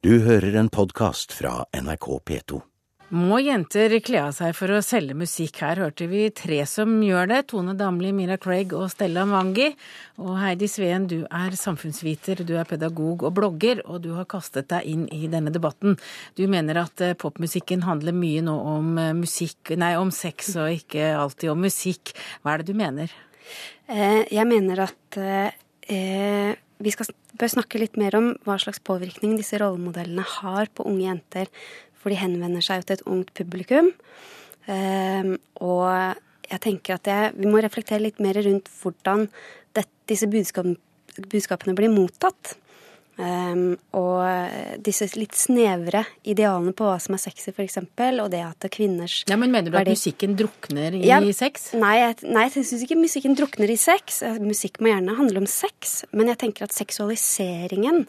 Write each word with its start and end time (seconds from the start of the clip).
Du 0.00 0.14
hører 0.24 0.54
en 0.56 0.70
podkast 0.72 1.34
fra 1.36 1.66
NRK 1.76 2.06
P2. 2.24 2.58
Må 3.12 3.36
jenter 3.44 3.92
kle 4.00 4.22
av 4.22 4.30
seg 4.32 4.54
for 4.56 4.72
å 4.72 4.78
selge 4.80 5.12
musikk? 5.12 5.58
Her 5.60 5.82
hørte 5.82 6.06
vi 6.08 6.22
tre 6.32 6.62
som 6.64 6.94
gjør 7.04 7.28
det. 7.28 7.40
Tone 7.50 7.74
Damli, 7.76 8.08
Mira 8.16 8.38
Craig 8.40 8.72
og 8.72 8.86
Stella 8.94 9.26
Mangi. 9.28 9.66
Og 10.24 10.38
Heidi 10.40 10.70
Sveen, 10.72 11.04
du 11.10 11.26
er 11.26 11.58
samfunnsviter, 11.58 12.40
du 12.48 12.54
er 12.56 12.70
pedagog 12.70 13.26
og 13.28 13.34
blogger, 13.36 13.82
og 13.84 14.00
du 14.06 14.14
har 14.16 14.24
kastet 14.30 14.70
deg 14.72 14.88
inn 14.88 15.04
i 15.12 15.28
denne 15.28 15.52
debatten. 15.52 16.00
Du 16.32 16.46
mener 16.48 16.80
at 16.86 17.04
eh, 17.04 17.12
popmusikken 17.12 17.84
handler 17.84 18.16
mye 18.16 18.46
nå 18.48 18.56
om 18.72 18.96
eh, 19.04 19.12
musikk, 19.20 19.74
nei, 19.76 19.92
om 20.00 20.08
sex 20.08 20.54
og 20.56 20.80
ikke 20.80 21.12
alltid 21.26 21.52
om 21.52 21.60
musikk. 21.68 22.16
Hva 22.40 22.56
er 22.56 22.64
det 22.64 22.72
du 22.72 22.80
mener? 22.80 23.12
Eh, 23.84 24.24
jeg 24.32 24.48
mener 24.48 24.86
at 24.88 25.22
vi 26.80 26.92
skal, 26.94 27.10
bør 27.36 27.52
snakke 27.52 27.80
litt 27.80 27.98
mer 28.00 28.16
om 28.16 28.32
hva 28.46 28.56
slags 28.60 28.80
påvirkning 28.84 29.36
disse 29.38 29.58
rollemodellene 29.60 30.24
har 30.38 30.70
på 30.72 30.86
unge 30.88 31.04
jenter. 31.04 31.50
For 32.00 32.12
de 32.12 32.20
henvender 32.20 32.64
seg 32.64 32.80
jo 32.80 32.88
til 32.88 32.96
et 32.96 33.06
ungt 33.12 33.32
publikum. 33.36 33.90
Eh, 34.70 35.34
og 35.60 35.88
jeg 36.50 36.62
tenker 36.64 36.96
at 36.96 37.10
jeg, 37.10 37.34
vi 37.36 37.50
må 37.50 37.60
reflektere 37.60 38.02
litt 38.02 38.20
mer 38.22 38.40
rundt 38.46 38.70
hvordan 38.80 39.28
det, 39.76 39.84
disse 40.10 40.28
budskapene, 40.30 40.78
budskapene 41.30 41.76
blir 41.76 41.92
mottatt. 41.92 42.56
Um, 43.20 43.74
og 43.96 44.80
disse 44.80 45.10
litt 45.18 45.36
snevre 45.36 46.06
idealene 46.24 46.72
på 46.76 46.86
hva 46.88 46.96
som 47.02 47.16
er 47.16 47.20
sexy, 47.20 47.50
f.eks., 47.52 47.76
og 47.82 48.30
det 48.32 48.40
at 48.46 48.68
kvinners 48.72 49.20
Ja, 49.28 49.36
Men 49.36 49.52
mener 49.52 49.72
du 49.72 49.76
at 49.76 49.90
musikken 49.90 50.38
drukner 50.38 50.96
i 50.96 51.02
ja, 51.04 51.20
sex? 51.36 51.70
Nei, 51.76 51.98
jeg, 52.00 52.16
nei, 52.24 52.46
jeg 52.48 52.64
syns 52.70 52.86
ikke 52.86 52.98
musikken 53.00 53.36
drukner 53.36 53.70
i 53.72 53.78
sex. 53.80 54.22
Musikk 54.40 54.80
må 54.80 54.94
gjerne 54.94 55.18
handle 55.18 55.44
om 55.44 55.48
sex, 55.50 56.00
men 56.16 56.32
jeg 56.32 56.40
tenker 56.46 56.66
at 56.66 56.76
seksualiseringen 56.76 58.06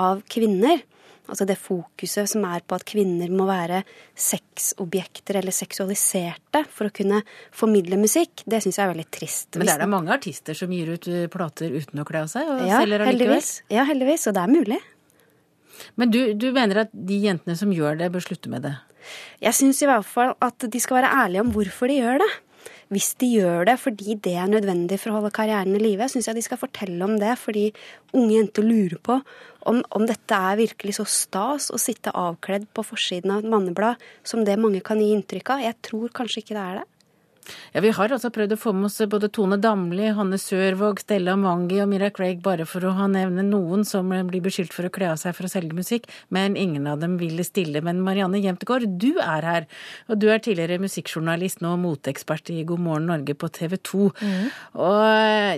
av 0.00 0.24
kvinner 0.32 0.82
Altså 1.24 1.46
det 1.48 1.56
fokuset 1.56 2.28
som 2.28 2.44
er 2.44 2.60
på 2.68 2.76
at 2.76 2.84
kvinner 2.84 3.30
må 3.32 3.46
være 3.48 3.80
sexobjekter 4.12 5.38
eller 5.40 5.54
seksualiserte 5.56 6.64
for 6.68 6.90
å 6.90 6.94
kunne 6.94 7.22
formidle 7.54 7.96
musikk, 8.00 8.44
det 8.44 8.60
syns 8.60 8.76
jeg 8.76 8.84
er 8.84 8.92
veldig 8.92 9.06
trist. 9.14 9.48
Men 9.56 9.70
det 9.70 9.76
er 9.78 9.84
da 9.86 9.88
mange 9.88 10.12
artister 10.12 10.58
som 10.58 10.72
gir 10.74 10.92
ut 10.92 11.08
eh, 11.08 11.24
plater 11.32 11.72
uten 11.72 12.02
å 12.02 12.06
kle 12.08 12.26
av 12.26 12.32
seg, 12.32 12.50
og 12.52 12.66
ja, 12.68 12.82
selger 12.84 13.06
allikevel? 13.06 13.46
Ja, 13.72 13.86
heldigvis. 13.88 14.28
Og 14.28 14.36
det 14.36 14.44
er 14.44 14.52
mulig. 14.52 14.80
Men 16.00 16.12
du, 16.12 16.20
du 16.36 16.50
mener 16.54 16.84
at 16.84 16.92
de 16.92 17.22
jentene 17.24 17.56
som 17.58 17.72
gjør 17.74 17.96
det, 18.02 18.12
bør 18.12 18.28
slutte 18.28 18.52
med 18.52 18.66
det? 18.68 18.76
Jeg 19.42 19.56
syns 19.56 19.80
i 19.84 19.88
hvert 19.88 20.06
fall 20.08 20.32
at 20.44 20.66
de 20.70 20.80
skal 20.80 21.00
være 21.00 21.12
ærlige 21.24 21.44
om 21.44 21.52
hvorfor 21.56 21.90
de 21.90 21.98
gjør 22.00 22.20
det. 22.22 22.30
Hvis 22.94 23.14
de 23.18 23.26
gjør 23.40 23.66
det 23.66 23.74
fordi 23.82 24.14
det 24.22 24.36
er 24.38 24.50
nødvendig 24.50 25.00
for 25.02 25.10
å 25.10 25.16
holde 25.18 25.32
karrieren 25.34 25.74
i 25.74 25.82
live, 25.82 26.06
syns 26.10 26.28
jeg 26.30 26.38
de 26.38 26.44
skal 26.46 26.60
fortelle 26.60 27.02
om 27.02 27.16
det, 27.18 27.32
fordi 27.40 27.64
unge 28.14 28.36
jenter 28.36 28.66
lurer 28.66 29.00
på 29.02 29.18
om, 29.64 29.80
om, 29.96 30.04
dette 30.06 30.36
er 30.36 30.60
virkelig 30.60 30.98
så 30.98 31.06
stas 31.08 31.70
å 31.74 31.80
sitte 31.80 32.12
avkledd 32.14 32.68
på 32.76 32.84
forsiden 32.86 33.32
av 33.32 33.42
et 33.42 33.50
manneblad 33.50 34.02
som 34.22 34.44
det 34.46 34.58
mange 34.60 34.82
kan 34.84 35.00
gi 35.00 35.10
inntrykk 35.16 35.54
av. 35.56 35.64
Jeg 35.64 35.80
tror 35.88 36.12
kanskje 36.14 36.44
ikke 36.44 36.56
det 36.58 36.64
er 36.64 36.80
det. 36.80 36.88
Ja, 37.72 37.80
Vi 37.84 37.92
har 37.94 38.08
altså 38.14 38.30
prøvd 38.34 38.52
å 38.56 38.60
få 38.60 38.72
med 38.76 38.88
oss 38.88 38.98
både 39.10 39.30
Tone 39.34 39.58
Damli, 39.60 40.06
Hanne 40.16 40.38
Sørvåg, 40.40 40.96
Stella 41.04 41.34
Mangi 41.36 41.80
og 41.82 41.88
Mira 41.90 42.10
Craig, 42.14 42.38
bare 42.44 42.64
for 42.68 42.80
å 42.86 42.94
ha 42.98 43.06
nevne 43.10 43.42
noen 43.46 43.84
som 43.88 44.08
blir 44.08 44.42
beskyldt 44.44 44.74
for 44.74 44.84
å 44.88 44.92
kle 44.94 45.06
av 45.12 45.18
seg 45.20 45.32
for 45.36 45.44
å 45.48 45.52
selge 45.52 45.74
musikk, 45.76 46.04
men 46.34 46.56
ingen 46.56 46.86
av 46.90 46.98
dem 47.02 47.14
ville 47.20 47.44
stille. 47.46 47.82
Men 47.84 48.02
Marianne 48.04 48.40
Jemtegaard, 48.42 48.86
du 49.00 49.12
er 49.22 49.42
her, 49.48 49.62
og 50.08 50.14
du 50.22 50.26
er 50.32 50.40
tidligere 50.44 50.82
musikkjournalist, 50.82 51.58
nå 51.64 51.70
moteekspert 51.82 52.46
i 52.54 52.64
God 52.68 52.82
morgen 52.84 53.08
Norge 53.10 53.34
på 53.38 53.46
TV 53.54 53.72
2. 53.76 53.82
Mm. 54.20 54.44
Og 54.84 55.02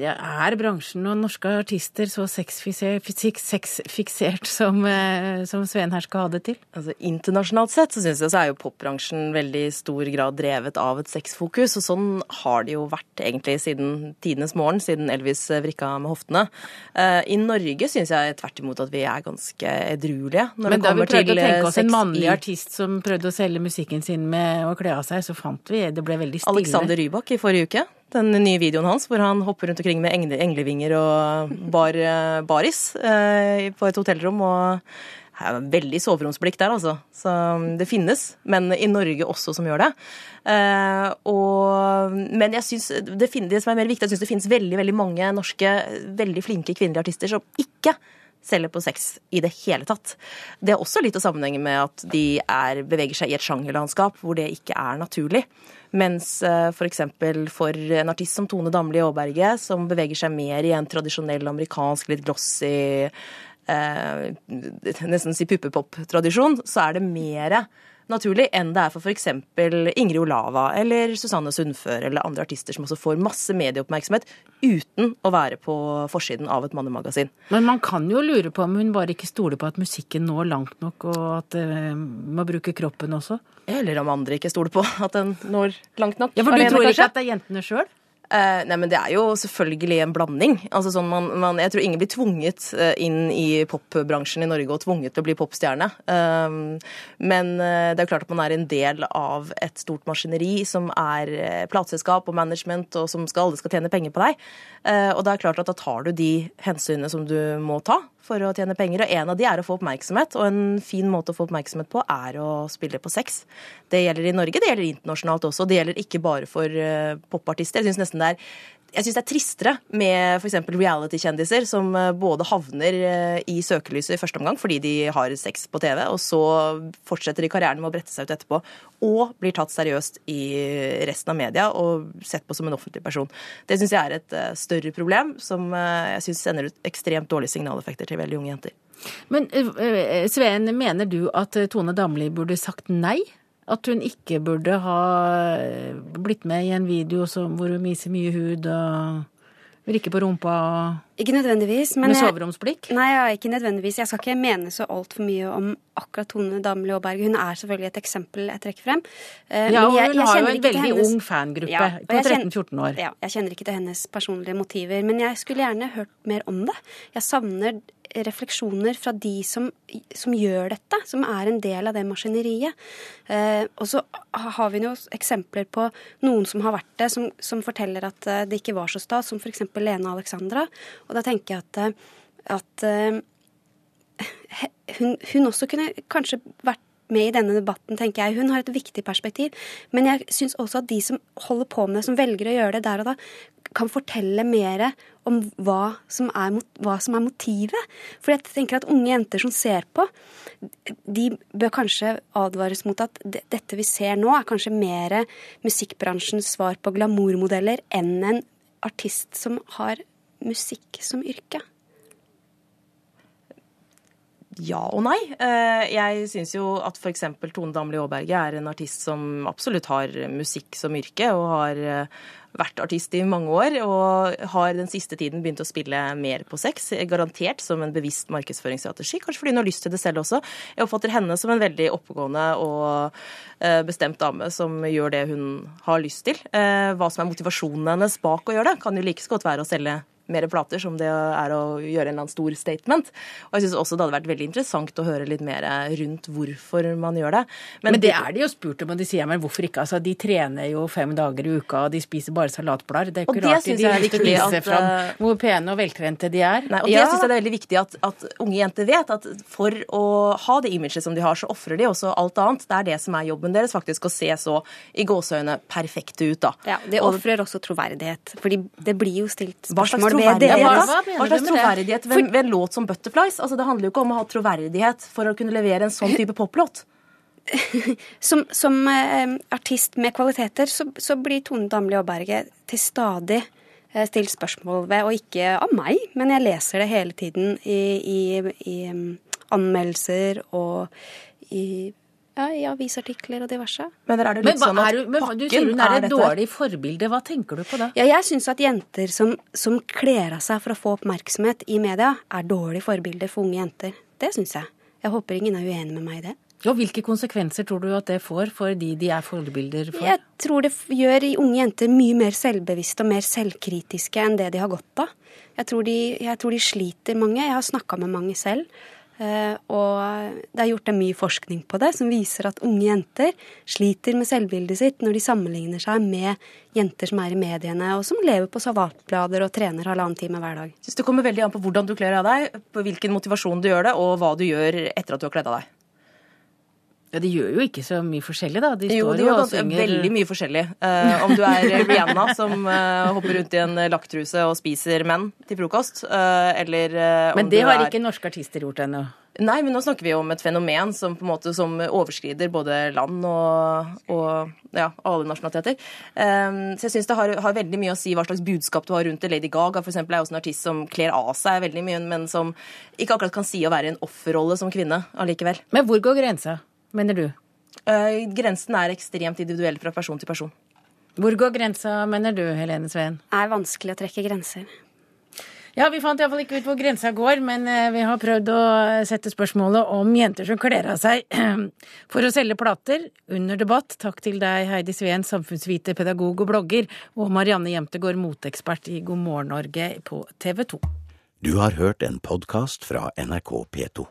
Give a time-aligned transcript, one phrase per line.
[0.03, 0.13] ja,
[0.47, 6.43] er bransjen og norske artister så sexfiksert som, eh, som Sveen her skal ha det
[6.51, 6.59] til?
[6.77, 10.95] Altså Internasjonalt sett så syns jeg så er jo popbransjen veldig stor grad drevet av
[11.03, 12.07] et sexfokus og sånn
[12.43, 16.47] har det jo vært egentlig siden tidenes morgen, siden Elvis vrikka med hoftene.
[16.95, 20.91] Eh, I Norge syns jeg tvert imot at vi er ganske edruelige når Men det
[20.91, 21.29] kommer til sex.
[21.29, 24.05] Men da vi prøvde å tenke oss en mannlig artist som prøvde å selge musikken
[24.07, 26.57] sin med å kle av seg, så fant vi det ble veldig stille.
[26.57, 27.87] Alexander Rybak i forrige uke.
[28.15, 32.81] Den nye videoen hans hvor han hopper rundt omkring med englevinger og bar, eh, baris
[32.97, 34.43] eh, på et hotellrom.
[34.47, 34.99] og
[35.37, 36.95] Veldig soveromsblikk der, altså.
[37.13, 39.91] Så um, det finnes, men i Norge også som gjør det.
[40.49, 44.49] Uh, og, men jeg synes det, det som er mer viktig, jeg syns det finnes
[44.49, 45.75] veldig, veldig mange norske
[46.17, 47.99] veldig flinke kvinnelige artister som ikke
[48.47, 50.15] selger på sex i det hele tatt.
[50.63, 54.21] Det er også litt av sammenhengen med at de er, beveger seg i et sjangerlandskap
[54.23, 55.43] hvor det ikke er naturlig.
[55.97, 57.03] Mens f.eks.
[57.17, 61.47] For, for en artist som Tone Damli Aaberge, som beveger seg mer i en tradisjonell
[61.53, 62.73] amerikansk, litt glossy
[63.71, 64.31] eh,
[65.07, 67.61] nesten si puppepop-tradisjon, så er det mer
[68.13, 69.27] naturlig enn det er for f.eks.
[69.99, 74.29] Ingrid Olava eller Susanne Sundfør eller andre artister som også får masse medieoppmerksomhet
[74.63, 75.75] uten å være på
[76.13, 77.33] forsiden av et mannemagasin.
[77.55, 80.51] Men man kan jo lure på om hun bare ikke stoler på at musikken når
[80.53, 83.41] langt nok, og at uh, man bruker kroppen også?
[83.67, 86.37] Eller om andre ikke stoler på at den når langt nok.
[86.39, 87.87] Ja, For du tror ikke at det er jentene sjøl?
[88.27, 90.57] Uh, nei, men Det er jo selvfølgelig en blanding.
[90.75, 94.75] Altså sånn man, man, jeg tror ingen blir tvunget uh, inn i popbransjen i Norge
[94.75, 95.89] og tvunget til å bli popstjerne.
[96.11, 96.81] Uh,
[97.19, 101.69] men det er klart at man er en del av et stort maskineri som er
[101.71, 104.43] plateselskap og management, og som skal, alle skal tjene penger på deg.
[105.15, 108.43] og det er klart at da tar du de hensynene som du må ta for
[108.43, 109.05] å tjene penger.
[109.05, 111.89] Og en av de er å få oppmerksomhet, og en fin måte å få oppmerksomhet
[111.93, 113.45] på er å spille på sex.
[113.93, 115.67] Det gjelder i Norge, det gjelder internasjonalt også.
[115.69, 117.83] Det gjelder ikke bare for uh, popartister.
[117.85, 118.49] Jeg synes nesten det der.
[118.97, 120.57] jeg syns det er tristere med f.eks.
[120.73, 125.67] reality-kjendiser som eh, både havner eh, i søkelyset i første omgang fordi de har sex
[125.69, 126.41] på TV, og så
[127.09, 128.63] fortsetter de karrieren med å brette seg ut etterpå,
[129.07, 130.41] og blir tatt seriøst i
[131.09, 133.29] resten av media og sett på som en offentlig person.
[133.69, 137.59] Det syns jeg er et eh, større problem, som jeg syns sender ut ekstremt dårlige
[137.59, 138.77] signaleffekter til veldig unge jenter.
[139.29, 139.45] Men
[140.33, 143.19] Sveen, mener du at Tone Damli burde sagt nei?
[143.67, 144.99] At hun ikke burde ha
[146.23, 149.25] blitt med i en video som, hvor hun viser mye hud og
[149.87, 150.53] vrikker på rumpa
[151.17, 151.97] Ikke nødvendigvis.
[151.97, 152.91] med soveromsblikk?
[152.91, 153.99] Nei, ja, ikke nødvendigvis.
[153.99, 157.23] Jeg skal ikke mene så altfor mye om akkurat Tone Damli Aaberge.
[157.23, 159.03] Hun er selvfølgelig et eksempel jeg trekker frem.
[159.51, 161.13] Uh, ja, og hun jeg, jeg har jo en veldig hennes...
[161.13, 162.99] ung fangruppe ja, på 13-14 år.
[162.99, 166.61] Ja, jeg kjenner ikke til hennes personlige motiver, men jeg skulle gjerne hørt mer om
[166.67, 166.77] det.
[167.15, 167.81] Jeg savner
[168.27, 169.69] refleksjoner fra de som,
[170.15, 172.77] som, gjør dette, som er en del av det maskineriet.
[173.33, 174.03] Eh, og så
[174.57, 175.89] har vi noen eksempler på
[176.27, 179.33] noen som har vært det, som, som forteller at eh, det ikke var så stas,
[179.33, 179.67] som f.eks.
[179.77, 180.67] Lene Alexandra.
[181.09, 183.21] Og da tenker jeg at, eh, at eh,
[184.99, 188.39] hun, hun også kunne kanskje vært med i denne debatten, tenker jeg.
[188.41, 189.55] Hun har et viktig perspektiv.
[189.95, 192.79] Men jeg syns også at de som holder på med det, som velger å gjøre
[192.79, 193.17] det der og da,
[193.77, 194.89] kan fortelle mer
[195.29, 197.95] om hva som, er, hva som er motivet.
[198.23, 200.07] For jeg tenker at unge jenter som ser på,
[201.05, 205.19] de bør kanskje advares mot at dette vi ser nå, er kanskje mer
[205.67, 208.45] musikkbransjens svar på glamourmodeller enn en
[208.87, 210.01] artist som har
[210.45, 211.61] musikk som yrke.
[214.65, 215.19] Ja og nei.
[215.37, 217.27] Eh, jeg syns jo at f.eks.
[217.53, 222.23] Tone Damli Aaberge er en artist som absolutt har musikk som yrke, og har eh,
[222.57, 223.77] vært artist i mange år.
[223.85, 228.33] Og har den siste tiden begynt å spille mer på sex, garantert som en bevisst
[228.33, 229.21] markedsføringsstrategi.
[229.27, 230.41] Kanskje fordi hun har lyst til det selv også.
[230.73, 233.21] Jeg oppfatter henne som en veldig oppegående og
[233.61, 235.47] eh, bestemt dame som gjør det hun
[235.85, 236.41] har lyst til.
[236.49, 239.67] Hva som er motivasjonen hennes bak å gjøre det, kan jo like så godt være
[239.67, 240.01] å selge
[240.33, 243.13] mer plater, som det er å gjøre en eller annen stor statement.
[243.51, 245.67] Og jeg syns også det hadde vært veldig interessant å høre litt mer
[246.01, 247.45] rundt hvorfor man gjør det.
[247.83, 249.85] Men, men det er de jo spurt om, og de sier men hvorfor ikke?
[249.85, 253.13] Altså, de trener jo fem dager i uka, og de spiser bare salatblader.
[253.15, 255.81] Det er ikke rart de har lyst til å vise fram uh, hvor pene og
[255.81, 256.67] veltrente de er.
[256.71, 257.07] Nei, og det ja.
[257.11, 260.05] syns jeg det er veldig viktig at, at, unge jenter vet, at for å
[260.47, 262.67] ha det imaget som de har, så ofrer de også alt annet.
[262.67, 264.59] Det er det som er jobben deres, faktisk, å se så
[264.97, 266.53] i gåseøyne perfekte ut, da.
[266.69, 268.37] Ja, det ofrer også troverdighet.
[268.43, 270.63] fordi det blir jo stilt spørsmål troverdighet?
[270.65, 273.41] Hva, hva slags troverdighet ved, ved en låt som 'Butterflies'?
[273.41, 276.17] Altså, det handler jo ikke om å ha troverdighet for å kunne levere en sånn
[276.17, 276.85] type poplåt.
[278.19, 284.03] Som, som eh, artist med kvaliteter så, så blir Tone Damli Aaberge til stadig eh,
[284.09, 288.19] stilt spørsmål ved, og ikke av meg, men jeg leser det hele tiden i, i,
[288.67, 289.05] i um,
[289.55, 290.91] anmeldelser og
[291.55, 291.93] i
[292.37, 293.87] ja, I avisartikler og diverse.
[294.09, 296.47] Men, er det litt men, sånn at du, men du sier hun er et dårlig
[296.53, 297.09] forbilde.
[297.13, 297.91] Hva tenker du på da?
[297.97, 301.81] Ja, jeg syns at jenter som, som kler av seg for å få oppmerksomhet i
[301.83, 304.03] media, er dårlige forbilder for unge jenter.
[304.21, 304.69] Det syns jeg.
[305.05, 306.37] Jeg håper ingen er uenig med meg i det.
[306.65, 310.05] Ja, Hvilke konsekvenser tror du at det får for de de er forbilder for?
[310.05, 314.63] Jeg tror det gjør unge jenter mye mer selvbevisste og mer selvkritiske enn det de
[314.63, 315.13] har godt av.
[315.57, 317.41] Jeg tror de, jeg tror de sliter mange.
[317.41, 318.67] Jeg har snakka med mange selv.
[319.17, 323.33] Eh, og det er gjort mye forskning på det som viser at unge jenter
[323.65, 326.37] sliter med selvbildet sitt når de sammenligner seg med
[326.77, 330.61] jenter som er i mediene, og som lever på savatblader og trener halvannen time hver
[330.61, 330.75] dag.
[330.75, 333.65] Jeg synes Det kommer veldig an på hvordan du kler av deg, på hvilken motivasjon
[333.65, 335.73] du gjør det, og hva du gjør etter at du har kledd av deg.
[337.15, 338.73] Ja, De gjør jo ikke så mye forskjellig, da.
[338.79, 339.83] De jo, de gjør synger...
[339.85, 340.65] veldig mye forskjellig.
[340.83, 345.31] Uh, om du er Rihanna som uh, hopper rundt i en lakktruse og spiser menn
[345.47, 346.99] til frokost, uh, eller
[347.39, 347.87] Men det har er...
[347.87, 349.07] ikke norske artister gjort ennå?
[349.37, 352.79] Nei, men nå snakker vi om et fenomen som på en måte som overskrider både
[352.97, 355.77] land og, og ja, alle nasjonaliteter.
[356.17, 358.95] Um, så jeg syns det har, har, veldig mye å si hva slags budskap du
[358.97, 359.33] har rundt det.
[359.35, 362.25] Lady Gaga for eksempel, er også en artist som kler av seg veldig mye, men
[362.33, 362.55] som
[362.97, 365.61] ikke akkurat kan si å være i en offerrolle som kvinne allikevel.
[365.77, 366.59] Men hvor går grensa?
[366.95, 367.27] Mener du?
[367.87, 370.53] Uh, grensen er ekstremt individuell fra person til person.
[371.17, 373.21] Hvor går grensa, mener du, Helene Sveen?
[373.31, 374.67] Det er vanskelig å trekke grenser.
[375.77, 378.61] Ja, Vi fant iallfall ikke ut hvor grensa går, men eh, vi har prøvd å
[379.05, 381.27] sette spørsmålet om jenter som kler av seg
[382.13, 383.99] for å selge plater, under debatt.
[384.01, 386.89] Takk til deg, Heidi Sveen, samfunnsviter, pedagog og blogger,
[387.21, 390.81] og Marianne Jemtegård, moteekspert i God morgen Norge på TV 2.
[391.45, 394.09] Du har hørt en podkast fra NRK P2.